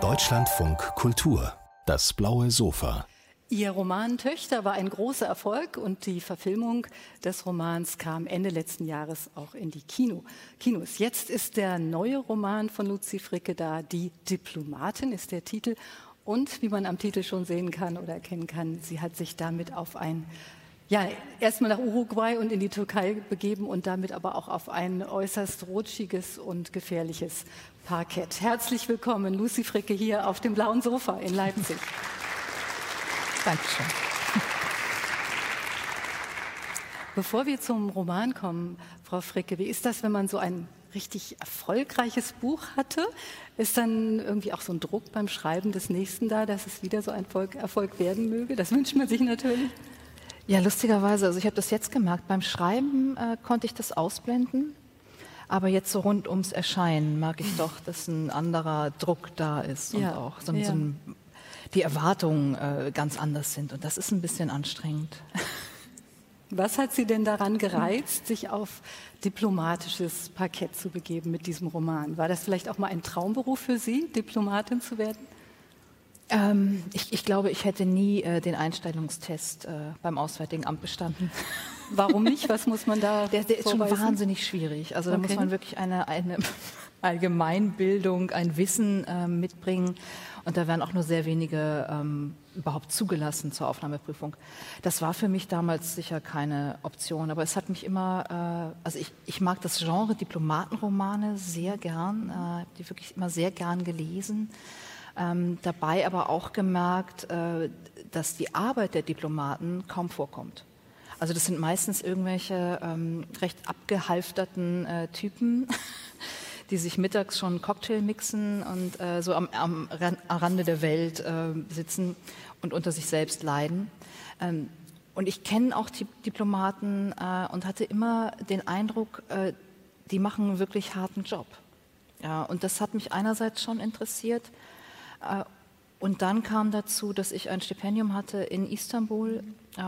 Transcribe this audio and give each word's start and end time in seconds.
Deutschlandfunk 0.00 0.78
Kultur, 0.96 1.52
das 1.86 2.12
blaue 2.12 2.50
Sofa. 2.50 3.06
Ihr 3.50 3.70
Roman 3.70 4.18
Töchter 4.18 4.64
war 4.64 4.72
ein 4.72 4.90
großer 4.90 5.26
Erfolg 5.26 5.76
und 5.76 6.04
die 6.06 6.20
Verfilmung 6.20 6.88
des 7.22 7.46
Romans 7.46 7.96
kam 7.96 8.26
Ende 8.26 8.48
letzten 8.48 8.88
Jahres 8.88 9.30
auch 9.36 9.54
in 9.54 9.70
die 9.70 9.82
Kino. 9.82 10.24
Kinos. 10.58 10.98
Jetzt 10.98 11.30
ist 11.30 11.56
der 11.56 11.78
neue 11.78 12.18
Roman 12.18 12.68
von 12.68 12.86
Luzi 12.86 13.20
Fricke 13.20 13.54
da, 13.54 13.82
Die 13.82 14.10
Diplomatin 14.28 15.12
ist 15.12 15.30
der 15.30 15.44
Titel. 15.44 15.76
Und 16.24 16.62
wie 16.62 16.70
man 16.70 16.86
am 16.86 16.98
Titel 16.98 17.22
schon 17.22 17.44
sehen 17.44 17.70
kann 17.70 17.96
oder 17.96 18.14
erkennen 18.14 18.48
kann, 18.48 18.80
sie 18.82 19.00
hat 19.00 19.14
sich 19.14 19.36
damit 19.36 19.72
auf 19.72 19.94
ein 19.94 20.26
ja, 20.88 21.08
erstmal 21.40 21.70
nach 21.70 21.78
Uruguay 21.78 22.36
und 22.36 22.52
in 22.52 22.60
die 22.60 22.68
Türkei 22.68 23.16
begeben 23.30 23.66
und 23.66 23.86
damit 23.86 24.12
aber 24.12 24.34
auch 24.34 24.48
auf 24.48 24.68
ein 24.68 25.02
äußerst 25.02 25.66
rutschiges 25.66 26.38
und 26.38 26.72
gefährliches 26.72 27.44
Parkett. 27.86 28.40
Herzlich 28.40 28.88
willkommen, 28.88 29.32
Lucy 29.32 29.64
Fricke 29.64 29.94
hier 29.94 30.28
auf 30.28 30.40
dem 30.40 30.54
blauen 30.54 30.82
Sofa 30.82 31.18
in 31.18 31.34
Leipzig. 31.34 31.76
Dankeschön. 33.44 33.86
Bevor 37.14 37.46
wir 37.46 37.60
zum 37.60 37.88
Roman 37.90 38.34
kommen, 38.34 38.76
Frau 39.04 39.20
Fricke, 39.20 39.58
wie 39.58 39.66
ist 39.66 39.86
das, 39.86 40.02
wenn 40.02 40.12
man 40.12 40.28
so 40.28 40.36
ein 40.36 40.68
richtig 40.94 41.36
erfolgreiches 41.40 42.32
Buch 42.32 42.60
hatte? 42.76 43.06
Ist 43.56 43.76
dann 43.76 44.18
irgendwie 44.18 44.52
auch 44.52 44.60
so 44.60 44.72
ein 44.72 44.80
Druck 44.80 45.12
beim 45.12 45.28
Schreiben 45.28 45.72
des 45.72 45.88
nächsten 45.88 46.28
da, 46.28 46.44
dass 46.44 46.66
es 46.66 46.82
wieder 46.82 47.02
so 47.02 47.10
ein 47.10 47.24
Erfolg, 47.24 47.54
Erfolg 47.54 47.98
werden 47.98 48.28
möge? 48.28 48.54
Das 48.56 48.70
wünscht 48.70 48.96
man 48.96 49.08
sich 49.08 49.20
natürlich. 49.20 49.70
Ja, 50.46 50.60
lustigerweise, 50.60 51.26
also 51.26 51.38
ich 51.38 51.46
habe 51.46 51.56
das 51.56 51.70
jetzt 51.70 51.90
gemerkt. 51.90 52.28
Beim 52.28 52.42
Schreiben 52.42 53.16
äh, 53.16 53.38
konnte 53.42 53.66
ich 53.66 53.72
das 53.72 53.92
ausblenden, 53.92 54.74
aber 55.48 55.68
jetzt 55.68 55.90
so 55.90 56.00
rund 56.00 56.28
ums 56.28 56.52
Erscheinen 56.52 57.18
mag 57.18 57.40
ich 57.40 57.56
doch, 57.56 57.80
dass 57.80 58.08
ein 58.08 58.30
anderer 58.30 58.90
Druck 58.98 59.34
da 59.36 59.62
ist 59.62 59.94
ja. 59.94 60.10
und 60.10 60.16
auch 60.16 60.40
so, 60.40 60.52
ja. 60.52 60.66
so 60.66 60.72
ein, 60.72 61.00
die 61.72 61.80
Erwartungen 61.80 62.56
äh, 62.56 62.90
ganz 62.92 63.18
anders 63.18 63.54
sind. 63.54 63.72
Und 63.72 63.84
das 63.84 63.96
ist 63.96 64.10
ein 64.10 64.20
bisschen 64.20 64.50
anstrengend. 64.50 65.16
Was 66.50 66.76
hat 66.76 66.92
Sie 66.92 67.06
denn 67.06 67.24
daran 67.24 67.56
gereizt, 67.56 68.26
sich 68.26 68.50
auf 68.50 68.82
diplomatisches 69.24 70.28
Parkett 70.28 70.76
zu 70.76 70.90
begeben 70.90 71.30
mit 71.30 71.46
diesem 71.46 71.68
Roman? 71.68 72.18
War 72.18 72.28
das 72.28 72.44
vielleicht 72.44 72.68
auch 72.68 72.76
mal 72.76 72.88
ein 72.88 73.02
Traumberuf 73.02 73.60
für 73.60 73.78
Sie, 73.78 74.08
Diplomatin 74.14 74.82
zu 74.82 74.98
werden? 74.98 75.18
Ähm, 76.34 76.82
ich, 76.92 77.12
ich, 77.12 77.24
glaube, 77.24 77.50
ich 77.50 77.64
hätte 77.64 77.86
nie 77.86 78.22
äh, 78.22 78.40
den 78.40 78.56
Einstellungstest 78.56 79.66
äh, 79.66 79.92
beim 80.02 80.18
Auswärtigen 80.18 80.66
Amt 80.66 80.80
bestanden. 80.80 81.30
Warum 81.90 82.24
nicht? 82.24 82.48
Was 82.48 82.66
muss 82.66 82.86
man 82.86 83.00
da? 83.00 83.28
Der, 83.32 83.44
der 83.44 83.58
ist 83.58 83.70
schon 83.70 83.78
wahnsinnig 83.78 84.44
schwierig. 84.46 84.96
Also 84.96 85.10
okay. 85.12 85.20
da 85.20 85.28
muss 85.28 85.36
man 85.36 85.50
wirklich 85.50 85.78
eine, 85.78 86.08
eine 86.08 86.38
Allgemeinbildung, 87.02 88.30
ein 88.30 88.56
Wissen 88.56 89.04
äh, 89.04 89.28
mitbringen. 89.28 89.94
Und 90.44 90.56
da 90.56 90.66
werden 90.66 90.82
auch 90.82 90.92
nur 90.92 91.02
sehr 91.02 91.24
wenige 91.24 91.86
ähm, 91.88 92.34
überhaupt 92.54 92.90
zugelassen 92.90 93.52
zur 93.52 93.68
Aufnahmeprüfung. 93.68 94.36
Das 94.82 95.02
war 95.02 95.14
für 95.14 95.28
mich 95.28 95.48
damals 95.48 95.94
sicher 95.94 96.20
keine 96.20 96.78
Option, 96.82 97.30
aber 97.30 97.42
es 97.42 97.56
hat 97.56 97.68
mich 97.68 97.84
immer, 97.84 98.72
äh, 98.74 98.76
also 98.84 98.98
ich, 98.98 99.12
ich 99.26 99.40
mag 99.40 99.60
das 99.60 99.78
Genre 99.78 100.14
Diplomatenromane 100.14 101.38
sehr 101.38 101.78
gern, 101.78 102.30
äh, 102.30 102.66
die 102.78 102.88
wirklich 102.90 103.16
immer 103.16 103.30
sehr 103.30 103.50
gern 103.50 103.84
gelesen. 103.84 104.50
Ähm, 105.16 105.58
dabei 105.62 106.06
aber 106.06 106.28
auch 106.28 106.52
gemerkt, 106.52 107.30
äh, 107.30 107.70
dass 108.10 108.36
die 108.36 108.54
Arbeit 108.54 108.94
der 108.94 109.02
Diplomaten 109.02 109.84
kaum 109.86 110.08
vorkommt. 110.08 110.64
Also 111.20 111.32
das 111.32 111.46
sind 111.46 111.58
meistens 111.60 112.02
irgendwelche 112.02 112.80
ähm, 112.82 113.24
recht 113.40 113.56
abgehalfterten 113.66 114.84
äh, 114.86 115.08
Typen, 115.08 115.68
die 116.70 116.76
sich 116.76 116.98
mittags 116.98 117.38
schon 117.38 117.62
Cocktail 117.62 118.00
mixen 118.00 118.62
und 118.62 119.00
äh, 119.00 119.22
so 119.22 119.34
am, 119.34 119.48
am, 119.52 119.88
Rande 120.28 120.64
der 120.64 120.82
Welt 120.82 121.20
äh, 121.20 121.52
sitzen 121.68 122.16
und 122.60 122.72
unter 122.72 122.90
sich 122.90 123.06
selbst 123.06 123.42
leiden. 123.42 123.90
Ähm, 124.40 124.68
und 125.14 125.28
ich 125.28 125.44
kenne 125.44 125.76
auch 125.76 125.90
die 125.90 126.06
Diplomaten 126.26 127.12
äh, 127.12 127.46
und 127.52 127.66
hatte 127.66 127.84
immer 127.84 128.32
den 128.50 128.66
Eindruck, 128.66 129.22
äh, 129.28 129.52
die 130.10 130.18
machen 130.18 130.48
einen 130.48 130.58
wirklich 130.58 130.96
harten 130.96 131.22
Job. 131.22 131.46
Ja, 132.22 132.42
und 132.42 132.64
das 132.64 132.80
hat 132.80 132.94
mich 132.94 133.12
einerseits 133.12 133.62
schon 133.62 133.80
interessiert, 133.80 134.50
und 136.00 136.22
dann 136.22 136.42
kam 136.42 136.70
dazu, 136.70 137.12
dass 137.12 137.32
ich 137.32 137.50
ein 137.50 137.60
Stipendium 137.60 138.14
hatte 138.14 138.38
in 138.38 138.70
Istanbul. 138.70 139.42
Äh, 139.76 139.82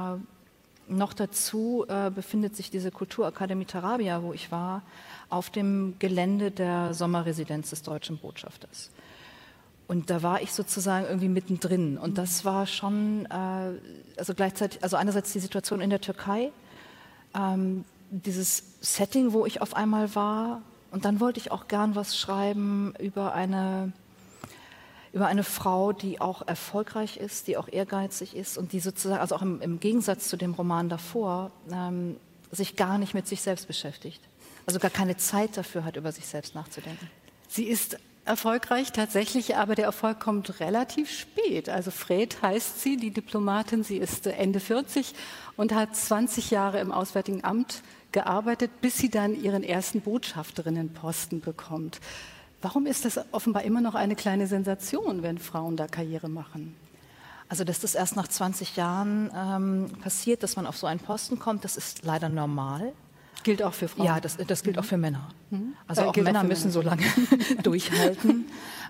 noch 0.89 1.13
dazu 1.13 1.85
äh, 1.89 2.11
befindet 2.11 2.57
sich 2.57 2.71
diese 2.71 2.91
Kulturakademie 2.91 3.65
Tarabia, 3.65 4.23
wo 4.23 4.33
ich 4.33 4.53
war, 4.53 4.83
auf 5.29 5.51
dem 5.51 5.97
Gelände 5.99 6.51
der 6.51 6.95
Sommerresidenz 6.95 7.71
des 7.71 7.83
deutschen 7.83 8.19
Botschafters. 8.19 8.91
Und 9.89 10.11
da 10.11 10.23
war 10.23 10.43
ich 10.43 10.53
sozusagen 10.53 11.07
irgendwie 11.07 11.29
mittendrin. 11.29 11.99
Und 11.99 12.19
das 12.19 12.45
war 12.45 12.67
schon, 12.67 13.27
also 13.27 14.35
gleichzeitig, 14.35 14.83
also 14.83 14.97
einerseits 14.97 15.33
die 15.33 15.39
Situation 15.39 15.81
in 15.81 15.91
der 15.91 16.01
Türkei, 16.01 16.51
ähm, 17.37 17.85
dieses 18.11 18.65
Setting, 18.81 19.33
wo 19.33 19.47
ich 19.47 19.61
auf 19.61 19.75
einmal 19.75 20.15
war. 20.15 20.63
Und 20.91 21.05
dann 21.05 21.21
wollte 21.21 21.41
ich 21.41 21.51
auch 21.51 21.69
gern 21.69 21.95
was 21.95 22.17
schreiben 22.17 22.95
über 22.99 23.35
eine 23.35 23.93
über 25.17 25.29
eine 25.29 25.45
Frau, 25.45 25.95
die 25.95 26.21
auch 26.21 26.47
erfolgreich 26.47 27.17
ist, 27.17 27.47
die 27.47 27.57
auch 27.57 27.69
ehrgeizig 27.69 28.37
ist 28.37 28.59
und 28.59 28.73
die 28.73 28.81
sozusagen, 28.81 29.19
also 29.19 29.35
auch 29.35 29.41
im, 29.41 29.63
im 29.63 29.81
Gegensatz 29.81 30.29
zu 30.29 30.37
dem 30.37 30.53
Roman 30.53 30.91
davor, 30.91 31.53
ähm, 31.73 32.17
sich 32.53 32.77
gar 32.77 32.99
nicht 32.99 33.15
mit 33.15 33.27
sich 33.27 33.41
selbst 33.41 33.67
beschäftigt. 33.67 34.21
Also 34.67 34.79
gar 34.79 34.91
keine 34.91 35.17
Zeit 35.17 35.57
dafür 35.57 35.87
hat, 35.87 35.97
über 35.97 36.13
sich 36.13 36.27
selbst 36.27 36.55
nachzudenken. 36.55 37.09
Sie 37.49 37.65
ist 37.65 37.97
erfolgreich 38.27 38.93
tatsächlich, 38.93 39.57
aber 39.57 39.75
der 39.75 39.87
Erfolg 39.87 40.21
kommt 40.21 40.61
relativ 40.61 41.11
spät. 41.11 41.71
Also 41.71 41.91
Fred 41.91 42.43
heißt 42.43 42.83
sie, 42.83 42.99
die 42.99 43.11
Diplomatin, 43.11 43.85
sie 43.85 43.97
ist 43.97 44.27
Ende 44.27 44.61
40 44.61 45.15
und 45.57 45.73
hat 45.73 45.97
20 45.97 46.51
Jahre 46.51 46.79
im 46.81 46.93
Auswärtigen 46.93 47.43
Amt 47.43 47.81
gearbeitet, 48.13 48.71
bis 48.83 48.99
sie 48.99 49.09
dann 49.09 49.35
ihren 49.35 49.63
ersten 49.63 50.03
Botschafterinnenposten 50.03 51.41
bekommt. 51.41 52.01
Warum 52.63 52.87
ist 52.87 53.05
das 53.05 53.21
offenbar 53.33 53.63
immer 53.63 53.81
noch 53.81 53.95
eine 53.95 54.17
kleine 54.17 54.47
Sensation, 54.47 55.23
wenn 55.23 55.39
Frauen 55.39 55.77
da 55.77 55.87
Karriere 55.87 56.29
machen? 56.29 56.75
Also, 57.49 57.63
dass 57.63 57.81
das 57.81 57.95
erst 57.95 58.17
nach 58.17 58.27
20 58.27 58.77
Jahren 58.77 59.31
ähm, 59.37 59.91
passiert, 60.03 60.43
dass 60.43 60.57
man 60.57 60.67
auf 60.67 60.77
so 60.77 60.87
einen 60.87 60.99
Posten 61.01 61.39
kommt, 61.39 61.65
das 61.65 61.77
ist 61.77 62.05
leider 62.05 62.29
normal. 62.29 62.93
Gilt 63.45 63.63
auch 63.63 63.75
für 63.75 63.87
Frauen? 63.87 64.07
Ja, 64.07 64.21
das, 64.21 64.37
das 64.37 64.65
gilt 64.65 64.77
mhm. 64.77 64.83
auch 64.83 64.87
für 64.87 64.97
Männer. 64.97 65.29
Mhm. 65.51 65.75
Also 65.87 66.03
äh, 66.03 66.05
auch 66.07 66.17
Männer 66.17 66.41
auch 66.41 66.45
müssen 66.45 66.73
Männer. 66.73 66.73
so 66.73 66.81
lange 66.81 67.05
durchhalten. 67.63 68.47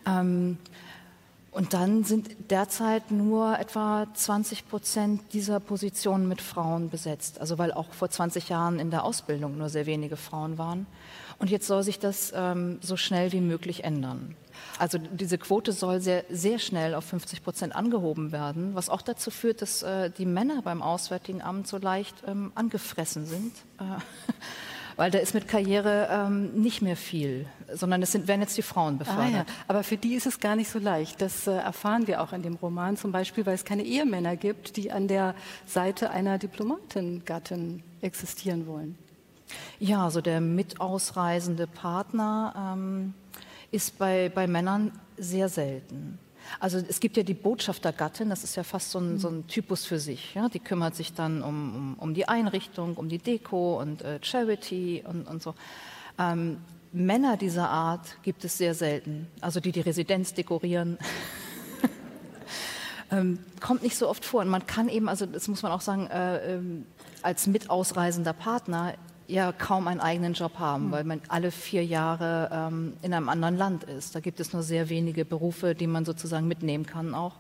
ähm, 0.07 0.57
und 1.51 1.73
dann 1.73 2.05
sind 2.05 2.51
derzeit 2.51 3.11
nur 3.11 3.59
etwa 3.59 4.07
20 4.13 4.69
Prozent 4.69 5.23
dieser 5.33 5.59
Positionen 5.59 6.29
mit 6.29 6.43
Frauen 6.43 6.91
besetzt. 6.91 7.41
Also 7.41 7.59
weil 7.59 7.73
auch 7.73 7.93
vor 7.93 8.11
20 8.11 8.49
Jahren 8.51 8.79
in 8.79 8.91
der 8.91 9.05
Ausbildung 9.05 9.57
nur 9.57 9.71
sehr 9.71 9.87
wenige 9.87 10.17
Frauen 10.17 10.59
waren. 10.59 10.87
Und 11.39 11.51
jetzt 11.51 11.67
soll 11.67 11.83
sich 11.83 11.99
das 11.99 12.33
ähm, 12.35 12.79
so 12.81 12.97
schnell 12.97 13.33
wie 13.33 13.41
möglich 13.41 13.85
ändern. 13.85 14.37
Also 14.79 14.99
diese 14.99 15.39
Quote 15.39 15.73
soll 15.73 16.01
sehr, 16.01 16.25
sehr 16.31 16.59
schnell 16.59 16.95
auf 16.95 17.05
50 17.05 17.43
Prozent 17.43 17.77
angehoben 17.77 18.33
werden, 18.33 18.75
was 18.75 18.89
auch 18.89 19.03
dazu 19.03 19.31
führt, 19.31 19.63
dass 19.63 19.83
äh, 19.83 20.11
die 20.11 20.27
Männer 20.27 20.63
beim 20.63 20.83
Auswärtigen 20.83 21.43
Amt 21.43 21.67
so 21.67 21.79
leicht 21.79 22.17
ähm, 22.27 22.53
angefressen 22.55 23.27
sind. 23.27 23.53
Äh, 23.79 23.85
weil 24.97 25.11
da 25.11 25.19
ist 25.19 25.35
mit 25.35 25.47
Karriere 25.47 26.09
ähm, 26.11 26.53
nicht 26.55 26.81
mehr 26.81 26.97
viel, 26.97 27.47
sondern 27.73 28.03
es 28.03 28.13
sind, 28.13 28.29
werden 28.29 28.41
jetzt 28.41 28.57
die 28.57 28.63
Frauen 28.63 28.97
befördert. 28.97 29.27
Ah, 29.27 29.37
ja. 29.39 29.47
Aber 29.69 29.83
für 29.83 29.99
die 29.99 30.15
ist 30.15 30.27
es 30.27 30.41
gar 30.41 30.57
nicht 30.57 30.71
so 30.71 30.79
leicht. 30.79 31.21
Das 31.21 31.47
äh, 31.47 31.53
erfahren 31.53 32.07
wir 32.07 32.23
auch 32.23 32.33
in 32.33 32.43
dem 32.43 32.55
Roman 32.55 32.97
zum 32.97 33.13
Beispiel, 33.13 33.45
weil 33.45 33.55
es 33.55 33.65
keine 33.65 33.83
Ehemänner 33.83 34.37
gibt, 34.37 34.77
die 34.77 34.91
an 34.91 35.07
der 35.07 35.35
Seite 35.67 36.11
einer 36.11 36.39
Diplomatin, 36.39 37.25
Gattin 37.27 37.83
existieren 38.01 38.67
wollen. 38.67 38.97
Ja, 39.79 40.05
also 40.05 40.21
der 40.21 40.41
mitausreisende 40.41 41.67
Partner 41.67 42.75
ähm, 42.75 43.15
ist 43.71 43.99
bei, 43.99 44.31
bei 44.35 44.47
Männern 44.47 44.93
sehr 45.17 45.49
selten. 45.49 46.19
Also 46.61 46.79
es 46.79 47.01
gibt 47.01 47.17
ja 47.17 47.23
die 47.23 47.35
Botschaftergattin, 47.35 48.31
das 48.31 48.45
ist 48.45 48.57
ja 48.57 48.63
fast 48.63 48.91
so 48.91 48.99
ein, 48.99 49.19
so 49.19 49.29
ein 49.29 49.47
Typus 49.47 49.85
für 49.85 49.99
sich. 49.99 50.35
Ja? 50.35 50.49
Die 50.49 50.61
kümmert 50.61 50.95
sich 50.95 51.13
dann 51.13 51.43
um, 51.43 51.75
um, 51.75 51.95
um 51.99 52.15
die 52.15 52.29
Einrichtung, 52.29 52.97
um 52.97 53.09
die 53.09 53.19
Deko 53.19 53.81
und 53.81 54.03
äh, 54.03 54.19
Charity 54.23 55.05
und, 55.07 55.27
und 55.27 55.43
so. 55.43 55.55
Ähm, 56.19 56.59
Männer 56.93 57.37
dieser 57.37 57.69
Art 57.69 58.17
gibt 58.23 58.45
es 58.45 58.57
sehr 58.57 58.75
selten, 58.75 59.27
also 59.41 59.61
die 59.61 59.73
die 59.73 59.81
Residenz 59.81 60.33
dekorieren. 60.33 60.99
ähm, 63.11 63.39
kommt 63.61 63.83
nicht 63.83 63.97
so 63.97 64.09
oft 64.09 64.25
vor. 64.25 64.41
Und 64.41 64.49
man 64.49 64.67
kann 64.67 64.89
eben, 64.89 65.09
also 65.09 65.27
das 65.27 65.49
muss 65.49 65.63
man 65.63 65.73
auch 65.73 65.81
sagen, 65.81 66.07
äh, 66.07 66.55
äh, 66.57 66.61
als 67.23 67.47
mitausreisender 67.47 68.33
Partner 68.33 68.95
ja 69.29 69.53
kaum 69.53 69.89
einen 69.89 70.01
eigenen 70.01 70.35
Job 70.35 70.59
haben, 70.59 70.89
mhm. 70.89 70.93
weil 70.93 71.05
man 71.05 71.21
alle 71.29 71.51
vier 71.51 71.85
Jahre 71.85 72.51
ähm, 72.53 72.95
in 73.03 73.13
einem 73.13 73.29
anderen 73.29 73.57
Land 73.57 73.85
ist. 73.85 74.15
Da 74.15 74.21
gibt 74.21 74.41
es 74.41 74.53
nur 74.53 74.63
sehr 74.63 74.89
wenige 74.89 75.25
Berufe, 75.25 75.75
die 75.75 75.87
man 75.87 76.05
sozusagen 76.05 76.49
mitnehmen 76.49 76.87
kann 76.87 77.15
auch. 77.15 77.35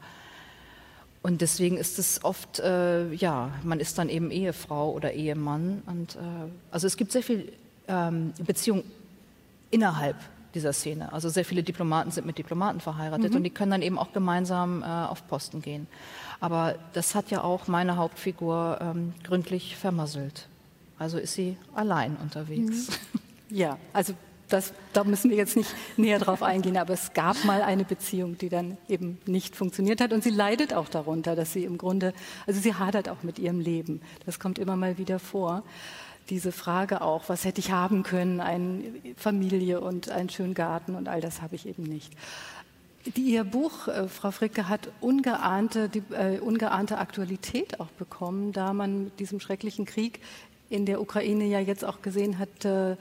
Und 1.22 1.40
deswegen 1.40 1.76
ist 1.76 1.98
es 1.98 2.22
oft, 2.24 2.60
äh, 2.60 3.12
ja, 3.12 3.50
man 3.64 3.80
ist 3.80 3.98
dann 3.98 4.08
eben 4.08 4.30
Ehefrau 4.30 4.92
oder 4.92 5.12
Ehemann. 5.12 5.82
Und, 5.86 6.14
äh, 6.14 6.18
also 6.70 6.86
es 6.86 6.96
gibt 6.96 7.10
sehr 7.10 7.22
viel 7.22 7.52
ähm, 7.88 8.32
Beziehung 8.38 8.84
innerhalb 9.70 10.16
dieser 10.54 10.72
Szene. 10.72 11.12
Also 11.12 11.28
sehr 11.28 11.44
viele 11.44 11.62
Diplomaten 11.62 12.10
sind 12.10 12.26
mit 12.26 12.38
Diplomaten 12.38 12.80
verheiratet 12.80 13.30
mhm. 13.30 13.38
und 13.38 13.42
die 13.44 13.50
können 13.50 13.72
dann 13.72 13.82
eben 13.82 13.98
auch 13.98 14.12
gemeinsam 14.12 14.82
äh, 14.82 14.86
auf 14.86 15.26
Posten 15.26 15.62
gehen. 15.62 15.86
Aber 16.40 16.76
das 16.92 17.14
hat 17.14 17.30
ja 17.30 17.42
auch 17.42 17.66
meine 17.66 17.96
Hauptfigur 17.96 18.78
ähm, 18.80 19.12
gründlich 19.24 19.76
vermasselt. 19.76 20.48
Also 20.98 21.18
ist 21.18 21.34
sie 21.34 21.56
allein 21.74 22.16
unterwegs. 22.16 22.88
Mhm. 22.88 23.56
Ja, 23.56 23.78
also 23.92 24.14
das, 24.48 24.72
da 24.92 25.04
müssen 25.04 25.30
wir 25.30 25.36
jetzt 25.36 25.56
nicht 25.56 25.74
näher 25.96 26.18
drauf 26.18 26.42
eingehen, 26.42 26.76
aber 26.76 26.94
es 26.94 27.12
gab 27.12 27.44
mal 27.44 27.62
eine 27.62 27.84
Beziehung, 27.84 28.38
die 28.38 28.48
dann 28.48 28.76
eben 28.88 29.18
nicht 29.26 29.56
funktioniert 29.56 30.00
hat 30.00 30.12
und 30.12 30.22
sie 30.22 30.30
leidet 30.30 30.72
auch 30.72 30.88
darunter, 30.88 31.34
dass 31.34 31.52
sie 31.52 31.64
im 31.64 31.78
Grunde, 31.78 32.12
also 32.46 32.60
sie 32.60 32.74
hadert 32.74 33.08
auch 33.08 33.22
mit 33.22 33.38
ihrem 33.38 33.60
Leben. 33.60 34.00
Das 34.24 34.38
kommt 34.38 34.58
immer 34.58 34.76
mal 34.76 34.98
wieder 34.98 35.18
vor. 35.18 35.62
Diese 36.30 36.52
Frage 36.52 37.02
auch, 37.02 37.28
was 37.28 37.44
hätte 37.44 37.60
ich 37.60 37.70
haben 37.70 38.02
können, 38.02 38.40
eine 38.40 38.84
Familie 39.16 39.80
und 39.80 40.10
einen 40.10 40.28
schönen 40.28 40.54
Garten 40.54 40.94
und 40.94 41.08
all 41.08 41.20
das 41.20 41.40
habe 41.40 41.54
ich 41.54 41.66
eben 41.66 41.84
nicht. 41.84 42.12
Die, 43.14 43.22
Ihr 43.22 43.44
Buch, 43.44 43.86
äh, 43.86 44.08
Frau 44.08 44.32
Fricke, 44.32 44.68
hat 44.68 44.90
ungeahnte, 45.00 45.88
die, 45.88 46.02
äh, 46.12 46.40
ungeahnte 46.40 46.98
Aktualität 46.98 47.78
auch 47.78 47.86
bekommen, 47.90 48.52
da 48.52 48.72
man 48.72 49.04
mit 49.04 49.20
diesem 49.20 49.38
schrecklichen 49.38 49.84
Krieg 49.84 50.20
in 50.68 50.86
der 50.86 51.00
Ukraine 51.00 51.44
ja 51.44 51.60
jetzt 51.60 51.84
auch 51.84 52.02
gesehen 52.02 52.38
hat, 52.38 52.64
äh, 52.64 52.96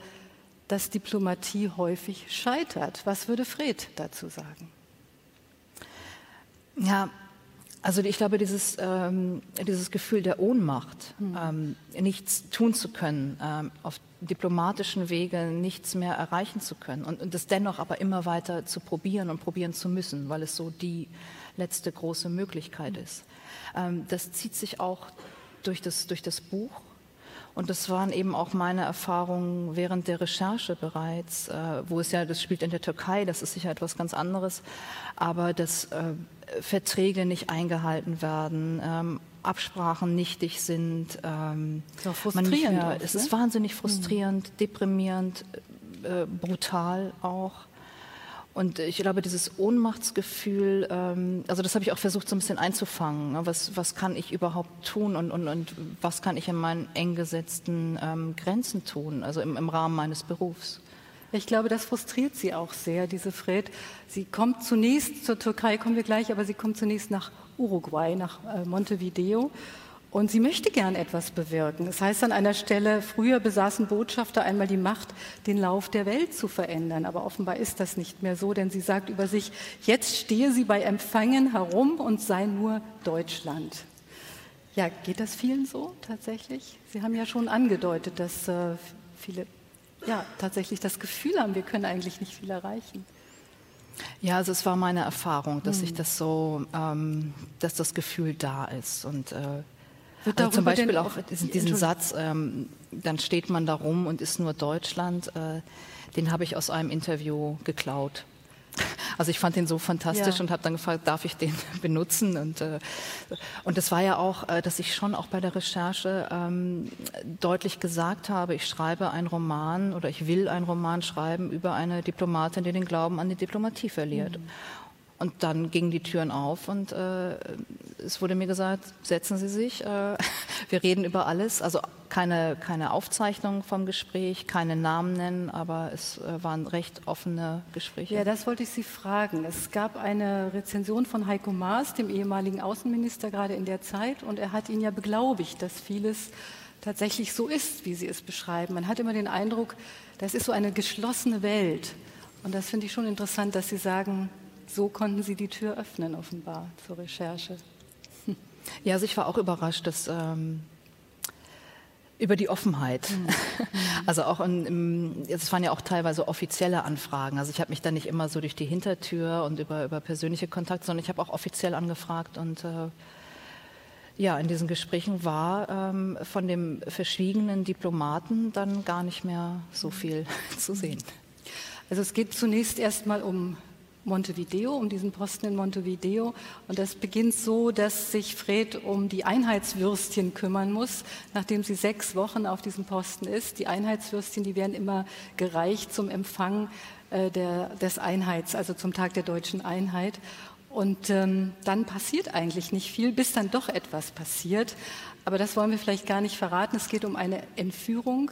dass 0.68 0.90
Diplomatie 0.90 1.70
häufig 1.76 2.26
scheitert. 2.28 3.02
Was 3.04 3.28
würde 3.28 3.44
Fred 3.44 3.88
dazu 3.96 4.28
sagen? 4.28 4.70
Ja, 6.76 7.08
also 7.82 8.02
ich 8.02 8.16
glaube, 8.16 8.36
dieses, 8.36 8.76
ähm, 8.80 9.42
dieses 9.64 9.90
Gefühl 9.90 10.22
der 10.22 10.40
Ohnmacht, 10.40 11.14
hm. 11.18 11.38
ähm, 11.40 11.76
nichts 12.02 12.50
tun 12.50 12.74
zu 12.74 12.88
können, 12.88 13.38
ähm, 13.40 13.70
auf 13.82 14.00
diplomatischen 14.20 15.08
Wege 15.08 15.46
nichts 15.46 15.94
mehr 15.94 16.14
erreichen 16.14 16.60
zu 16.60 16.74
können 16.74 17.04
und, 17.04 17.20
und 17.20 17.32
das 17.32 17.46
dennoch 17.46 17.78
aber 17.78 18.00
immer 18.00 18.24
weiter 18.24 18.66
zu 18.66 18.80
probieren 18.80 19.30
und 19.30 19.40
probieren 19.40 19.72
zu 19.72 19.88
müssen, 19.88 20.28
weil 20.28 20.42
es 20.42 20.56
so 20.56 20.70
die 20.70 21.06
letzte 21.56 21.92
große 21.92 22.28
Möglichkeit 22.28 22.96
hm. 22.96 23.04
ist. 23.04 23.24
Ähm, 23.76 24.06
das 24.08 24.32
zieht 24.32 24.54
sich 24.54 24.80
auch 24.80 25.06
durch 25.62 25.80
das, 25.80 26.06
durch 26.08 26.22
das 26.22 26.40
Buch 26.40 26.70
und 27.56 27.70
das 27.70 27.88
waren 27.88 28.12
eben 28.12 28.34
auch 28.34 28.52
meine 28.52 28.82
Erfahrungen 28.82 29.76
während 29.76 30.08
der 30.08 30.20
Recherche 30.20 30.76
bereits, 30.76 31.48
äh, 31.48 31.82
wo 31.88 32.00
es 32.00 32.12
ja, 32.12 32.26
das 32.26 32.42
spielt 32.42 32.62
in 32.62 32.68
der 32.68 32.82
Türkei, 32.82 33.24
das 33.24 33.40
ist 33.40 33.54
sicher 33.54 33.70
etwas 33.70 33.96
ganz 33.96 34.12
anderes, 34.12 34.62
aber 35.16 35.54
dass 35.54 35.86
äh, 35.86 36.12
Verträge 36.60 37.24
nicht 37.24 37.48
eingehalten 37.48 38.20
werden, 38.20 38.82
ähm, 38.84 39.20
Absprachen 39.42 40.14
nichtig 40.14 40.60
sind. 40.60 41.18
Ähm, 41.22 41.82
so 42.04 42.12
frustrierend. 42.12 42.76
Mehr, 42.76 42.88
auch, 42.88 43.00
es 43.00 43.14
ist 43.14 43.32
ne? 43.32 43.38
wahnsinnig 43.38 43.74
frustrierend, 43.74 44.50
mhm. 44.50 44.56
deprimierend, 44.58 45.44
äh, 46.02 46.26
brutal 46.26 47.14
auch. 47.22 47.54
Und 48.56 48.78
ich 48.78 48.96
glaube, 48.96 49.20
dieses 49.20 49.58
Ohnmachtsgefühl, 49.58 50.88
ähm, 50.90 51.44
also 51.46 51.62
das 51.62 51.74
habe 51.74 51.82
ich 51.82 51.92
auch 51.92 51.98
versucht 51.98 52.26
so 52.26 52.34
ein 52.34 52.38
bisschen 52.38 52.56
einzufangen. 52.56 53.32
Ne? 53.32 53.44
Was, 53.44 53.76
was 53.76 53.94
kann 53.94 54.16
ich 54.16 54.32
überhaupt 54.32 54.86
tun 54.86 55.14
und, 55.14 55.30
und, 55.30 55.46
und 55.46 55.74
was 56.00 56.22
kann 56.22 56.38
ich 56.38 56.48
in 56.48 56.56
meinen 56.56 56.88
eng 56.94 57.16
gesetzten 57.16 57.98
ähm, 58.02 58.34
Grenzen 58.34 58.82
tun, 58.86 59.24
also 59.24 59.42
im, 59.42 59.58
im 59.58 59.68
Rahmen 59.68 59.94
meines 59.94 60.22
Berufs? 60.22 60.80
Ich 61.32 61.46
glaube, 61.46 61.68
das 61.68 61.84
frustriert 61.84 62.34
sie 62.34 62.54
auch 62.54 62.72
sehr, 62.72 63.06
diese 63.06 63.30
Fred. 63.30 63.70
Sie 64.08 64.24
kommt 64.24 64.64
zunächst, 64.64 65.26
zur 65.26 65.38
Türkei 65.38 65.76
kommen 65.76 65.96
wir 65.96 66.02
gleich, 66.02 66.32
aber 66.32 66.46
sie 66.46 66.54
kommt 66.54 66.78
zunächst 66.78 67.10
nach 67.10 67.32
Uruguay, 67.58 68.16
nach 68.16 68.38
äh, 68.54 68.64
Montevideo. 68.64 69.50
Und 70.10 70.30
sie 70.30 70.40
möchte 70.40 70.70
gern 70.70 70.94
etwas 70.94 71.30
bewirken. 71.30 71.84
Das 71.84 72.00
heißt 72.00 72.24
an 72.24 72.32
einer 72.32 72.54
Stelle, 72.54 73.02
früher 73.02 73.38
besaßen 73.38 73.86
Botschafter 73.86 74.42
einmal 74.42 74.66
die 74.66 74.76
Macht, 74.76 75.08
den 75.46 75.58
Lauf 75.58 75.90
der 75.90 76.06
Welt 76.06 76.32
zu 76.32 76.48
verändern. 76.48 77.04
Aber 77.04 77.26
offenbar 77.26 77.56
ist 77.56 77.80
das 77.80 77.96
nicht 77.96 78.22
mehr 78.22 78.36
so, 78.36 78.54
denn 78.54 78.70
sie 78.70 78.80
sagt 78.80 79.10
über 79.10 79.26
sich, 79.26 79.52
jetzt 79.82 80.16
stehe 80.16 80.52
sie 80.52 80.64
bei 80.64 80.80
Empfangen 80.80 81.52
herum 81.52 82.00
und 82.00 82.22
sei 82.22 82.46
nur 82.46 82.80
Deutschland. 83.04 83.84
Ja, 84.74 84.88
geht 85.04 85.20
das 85.20 85.34
vielen 85.34 85.66
so 85.66 85.94
tatsächlich? 86.02 86.78
Sie 86.92 87.02
haben 87.02 87.14
ja 87.14 87.26
schon 87.26 87.48
angedeutet, 87.48 88.18
dass 88.18 88.46
äh, 88.48 88.76
viele 89.18 89.46
ja, 90.06 90.24
tatsächlich 90.38 90.80
das 90.80 90.98
Gefühl 90.98 91.38
haben, 91.38 91.54
wir 91.54 91.62
können 91.62 91.84
eigentlich 91.84 92.20
nicht 92.20 92.34
viel 92.34 92.50
erreichen. 92.50 93.04
Ja, 94.20 94.36
also 94.36 94.52
es 94.52 94.66
war 94.66 94.76
meine 94.76 95.00
Erfahrung, 95.00 95.62
dass 95.62 95.78
hm. 95.78 95.84
ich 95.84 95.94
das 95.94 96.16
so, 96.16 96.64
ähm, 96.74 97.34
dass 97.58 97.74
das 97.74 97.94
Gefühl 97.94 98.34
da 98.34 98.66
ist 98.66 99.04
und 99.04 99.32
äh, 99.32 99.62
also 100.34 100.50
zum 100.50 100.64
Beispiel 100.64 100.96
auch 100.96 101.12
diesen, 101.30 101.50
diesen 101.50 101.76
Satz, 101.76 102.14
ähm, 102.16 102.68
dann 102.90 103.18
steht 103.18 103.50
man 103.50 103.66
da 103.66 103.74
rum 103.74 104.06
und 104.06 104.20
ist 104.20 104.40
nur 104.40 104.54
Deutschland, 104.54 105.28
äh, 105.36 105.60
den 106.16 106.32
habe 106.32 106.44
ich 106.44 106.56
aus 106.56 106.70
einem 106.70 106.90
Interview 106.90 107.56
geklaut. 107.64 108.24
Also 109.18 109.30
ich 109.30 109.38
fand 109.38 109.56
den 109.56 109.66
so 109.66 109.78
fantastisch 109.78 110.36
ja. 110.36 110.40
und 110.42 110.50
habe 110.50 110.62
dann 110.62 110.74
gefragt, 110.74 111.08
darf 111.08 111.24
ich 111.24 111.38
den 111.38 111.54
benutzen? 111.80 112.36
Und, 112.36 112.60
äh, 112.60 112.78
und 113.64 113.78
das 113.78 113.90
war 113.90 114.02
ja 114.02 114.18
auch, 114.18 114.46
äh, 114.50 114.60
dass 114.60 114.78
ich 114.78 114.94
schon 114.94 115.14
auch 115.14 115.26
bei 115.28 115.40
der 115.40 115.54
Recherche 115.54 116.28
ähm, 116.30 116.92
deutlich 117.40 117.80
gesagt 117.80 118.28
habe, 118.28 118.54
ich 118.54 118.66
schreibe 118.66 119.12
einen 119.12 119.26
Roman 119.26 119.94
oder 119.94 120.10
ich 120.10 120.26
will 120.26 120.48
einen 120.48 120.66
Roman 120.66 121.00
schreiben 121.00 121.50
über 121.50 121.72
eine 121.72 122.02
Diplomatin, 122.02 122.64
die 122.64 122.72
den 122.72 122.84
Glauben 122.84 123.18
an 123.18 123.30
die 123.30 123.36
Diplomatie 123.36 123.88
verliert. 123.88 124.38
Mhm. 124.38 124.50
Und 125.18 125.32
dann 125.42 125.70
gingen 125.70 125.90
die 125.90 126.00
Türen 126.00 126.30
auf 126.30 126.68
und 126.68 126.92
äh, 126.92 127.36
es 128.04 128.20
wurde 128.20 128.34
mir 128.34 128.46
gesagt, 128.46 128.84
setzen 129.02 129.38
Sie 129.38 129.48
sich, 129.48 129.82
äh, 129.82 129.86
wir 130.68 130.82
reden 130.82 131.04
über 131.04 131.26
alles. 131.26 131.62
Also 131.62 131.80
keine, 132.10 132.56
keine 132.60 132.92
Aufzeichnung 132.92 133.62
vom 133.62 133.86
Gespräch, 133.86 134.46
keine 134.46 134.76
Namen 134.76 135.14
nennen, 135.14 135.50
aber 135.50 135.90
es 135.94 136.18
äh, 136.18 136.42
waren 136.44 136.66
recht 136.66 137.02
offene 137.06 137.62
Gespräche. 137.72 138.14
Ja, 138.14 138.24
das 138.24 138.46
wollte 138.46 138.62
ich 138.62 138.68
Sie 138.68 138.82
fragen. 138.82 139.44
Es 139.46 139.70
gab 139.70 139.96
eine 139.96 140.50
Rezension 140.52 141.06
von 141.06 141.26
Heiko 141.26 141.50
Maas, 141.50 141.94
dem 141.94 142.10
ehemaligen 142.10 142.60
Außenminister 142.60 143.30
gerade 143.30 143.54
in 143.54 143.64
der 143.64 143.80
Zeit, 143.80 144.22
und 144.22 144.38
er 144.38 144.52
hat 144.52 144.68
ihn 144.68 144.82
ja 144.82 144.90
beglaubigt, 144.90 145.62
dass 145.62 145.80
vieles 145.80 146.30
tatsächlich 146.82 147.32
so 147.32 147.48
ist, 147.48 147.86
wie 147.86 147.94
Sie 147.94 148.06
es 148.06 148.20
beschreiben. 148.20 148.74
Man 148.74 148.86
hat 148.86 149.00
immer 149.00 149.14
den 149.14 149.28
Eindruck, 149.28 149.76
das 150.18 150.34
ist 150.34 150.44
so 150.44 150.52
eine 150.52 150.72
geschlossene 150.72 151.42
Welt. 151.42 151.94
Und 152.44 152.54
das 152.54 152.68
finde 152.68 152.86
ich 152.86 152.92
schon 152.92 153.06
interessant, 153.06 153.54
dass 153.54 153.70
Sie 153.70 153.78
sagen, 153.78 154.28
so 154.70 154.88
konnten 154.88 155.22
Sie 155.22 155.34
die 155.34 155.48
Tür 155.48 155.76
öffnen, 155.78 156.14
offenbar, 156.14 156.70
zur 156.86 156.98
Recherche. 156.98 157.56
Ja, 158.82 158.94
also 158.94 159.04
ich 159.04 159.16
war 159.16 159.28
auch 159.28 159.38
überrascht, 159.38 159.86
dass 159.86 160.08
ähm, 160.08 160.60
über 162.18 162.36
die 162.36 162.48
Offenheit. 162.48 163.10
Mhm. 163.10 163.26
Also 164.06 164.22
auch 164.22 164.38
es 164.38 165.52
waren 165.52 165.64
ja 165.64 165.72
auch 165.72 165.80
teilweise 165.80 166.28
offizielle 166.28 166.84
Anfragen. 166.84 167.40
Also 167.40 167.50
ich 167.50 167.60
habe 167.60 167.70
mich 167.70 167.82
da 167.82 167.90
nicht 167.90 168.06
immer 168.06 168.28
so 168.28 168.40
durch 168.40 168.54
die 168.54 168.64
Hintertür 168.64 169.42
und 169.44 169.58
über, 169.58 169.84
über 169.84 170.00
persönliche 170.00 170.46
Kontakte, 170.46 170.86
sondern 170.86 171.02
ich 171.02 171.08
habe 171.08 171.20
auch 171.20 171.30
offiziell 171.30 171.74
angefragt 171.74 172.38
und 172.38 172.62
äh, 172.64 172.88
ja, 174.16 174.38
in 174.38 174.46
diesen 174.46 174.68
Gesprächen 174.68 175.24
war 175.24 175.68
ähm, 175.68 176.18
von 176.22 176.46
dem 176.46 176.82
verschwiegenen 176.86 177.64
Diplomaten 177.64 178.52
dann 178.52 178.84
gar 178.84 179.02
nicht 179.02 179.24
mehr 179.24 179.60
so 179.72 179.90
viel 179.90 180.24
zu 180.58 180.74
sehen. 180.74 180.98
Also 181.90 182.02
es 182.02 182.14
geht 182.14 182.32
zunächst 182.32 182.78
erstmal 182.78 183.22
um 183.22 183.56
Montevideo, 184.06 184.74
um 184.74 184.88
diesen 184.88 185.12
Posten 185.12 185.46
in 185.46 185.56
Montevideo. 185.56 186.34
Und 186.68 186.78
das 186.78 186.94
beginnt 186.94 187.34
so, 187.34 187.70
dass 187.70 188.12
sich 188.12 188.34
Fred 188.34 188.84
um 188.84 189.08
die 189.08 189.24
Einheitswürstchen 189.24 190.32
kümmern 190.32 190.72
muss, 190.72 191.04
nachdem 191.34 191.62
sie 191.62 191.74
sechs 191.74 192.14
Wochen 192.14 192.46
auf 192.46 192.62
diesem 192.62 192.84
Posten 192.84 193.26
ist. 193.26 193.58
Die 193.58 193.66
Einheitswürstchen, 193.66 194.44
die 194.44 194.56
werden 194.56 194.74
immer 194.74 195.04
gereicht 195.36 195.92
zum 195.92 196.08
Empfang 196.08 196.68
äh, 197.10 197.30
der, 197.30 197.70
des 197.76 197.98
Einheits, 197.98 198.54
also 198.54 198.74
zum 198.74 198.92
Tag 198.92 199.14
der 199.14 199.24
deutschen 199.24 199.60
Einheit. 199.60 200.18
Und 200.70 201.10
ähm, 201.10 201.52
dann 201.64 201.84
passiert 201.84 202.34
eigentlich 202.34 202.70
nicht 202.70 202.90
viel, 202.90 203.10
bis 203.10 203.32
dann 203.32 203.50
doch 203.50 203.68
etwas 203.68 204.10
passiert. 204.10 204.76
Aber 205.24 205.38
das 205.38 205.56
wollen 205.56 205.70
wir 205.70 205.78
vielleicht 205.78 206.06
gar 206.06 206.20
nicht 206.20 206.36
verraten. 206.36 206.76
Es 206.76 206.88
geht 206.88 207.04
um 207.04 207.16
eine 207.16 207.42
Entführung. 207.56 208.30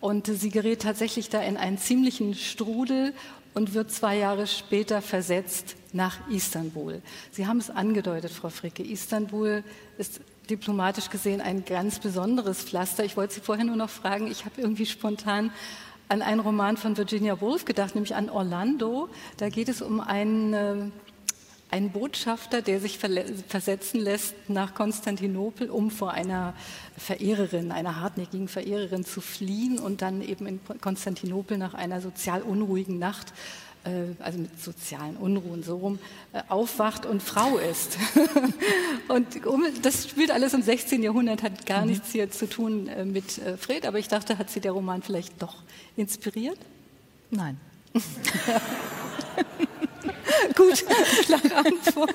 Und 0.00 0.28
sie 0.28 0.48
gerät 0.48 0.82
tatsächlich 0.82 1.28
da 1.28 1.42
in 1.42 1.58
einen 1.58 1.76
ziemlichen 1.76 2.34
Strudel 2.34 3.12
und 3.54 3.74
wird 3.74 3.90
zwei 3.90 4.16
Jahre 4.16 4.46
später 4.46 5.02
versetzt 5.02 5.76
nach 5.92 6.18
Istanbul. 6.28 7.02
Sie 7.32 7.46
haben 7.46 7.58
es 7.58 7.70
angedeutet, 7.70 8.30
Frau 8.30 8.48
Fricke. 8.48 8.82
Istanbul 8.82 9.64
ist 9.98 10.20
diplomatisch 10.48 11.10
gesehen 11.10 11.40
ein 11.40 11.64
ganz 11.64 11.98
besonderes 11.98 12.62
Pflaster. 12.62 13.04
Ich 13.04 13.16
wollte 13.16 13.34
Sie 13.34 13.40
vorher 13.40 13.64
nur 13.64 13.76
noch 13.76 13.90
fragen, 13.90 14.30
ich 14.30 14.44
habe 14.44 14.60
irgendwie 14.60 14.86
spontan 14.86 15.52
an 16.08 16.22
einen 16.22 16.40
Roman 16.40 16.76
von 16.76 16.96
Virginia 16.96 17.40
Woolf 17.40 17.64
gedacht, 17.64 17.94
nämlich 17.94 18.16
an 18.16 18.30
Orlando. 18.30 19.08
Da 19.36 19.48
geht 19.48 19.68
es 19.68 19.80
um 19.80 20.00
einen 20.00 20.92
ein 21.70 21.90
Botschafter, 21.90 22.62
der 22.62 22.80
sich 22.80 22.98
versetzen 22.98 24.00
lässt 24.00 24.34
nach 24.48 24.74
Konstantinopel, 24.74 25.70
um 25.70 25.90
vor 25.90 26.12
einer 26.12 26.54
Verehrerin, 26.96 27.72
einer 27.72 28.00
hartnäckigen 28.00 28.48
Verehrerin 28.48 29.04
zu 29.04 29.20
fliehen 29.20 29.78
und 29.78 30.02
dann 30.02 30.22
eben 30.22 30.46
in 30.46 30.60
Konstantinopel 30.80 31.58
nach 31.58 31.74
einer 31.74 32.00
sozial 32.00 32.42
unruhigen 32.42 32.98
Nacht 32.98 33.32
äh, 33.84 34.14
also 34.18 34.38
mit 34.38 34.62
sozialen 34.62 35.16
Unruhen 35.16 35.62
so 35.62 35.78
rum, 35.78 35.98
äh, 36.34 36.42
aufwacht 36.48 37.06
und 37.06 37.22
Frau 37.22 37.56
ist. 37.56 37.96
und 39.08 39.26
das 39.82 40.06
spielt 40.06 40.30
alles 40.30 40.52
im 40.52 40.60
16. 40.60 41.02
Jahrhundert, 41.02 41.42
hat 41.42 41.64
gar 41.64 41.82
mhm. 41.82 41.92
nichts 41.92 42.12
hier 42.12 42.30
zu 42.30 42.46
tun 42.46 42.88
äh, 42.88 43.06
mit 43.06 43.40
Fred, 43.58 43.86
aber 43.86 43.98
ich 43.98 44.08
dachte, 44.08 44.36
hat 44.36 44.50
sie 44.50 44.60
der 44.60 44.72
Roman 44.72 45.00
vielleicht 45.00 45.40
doch 45.40 45.56
inspiriert? 45.96 46.58
Nein. 47.30 47.58
Gut, 50.56 50.84
klare 51.24 51.56
Antwort. 51.56 52.14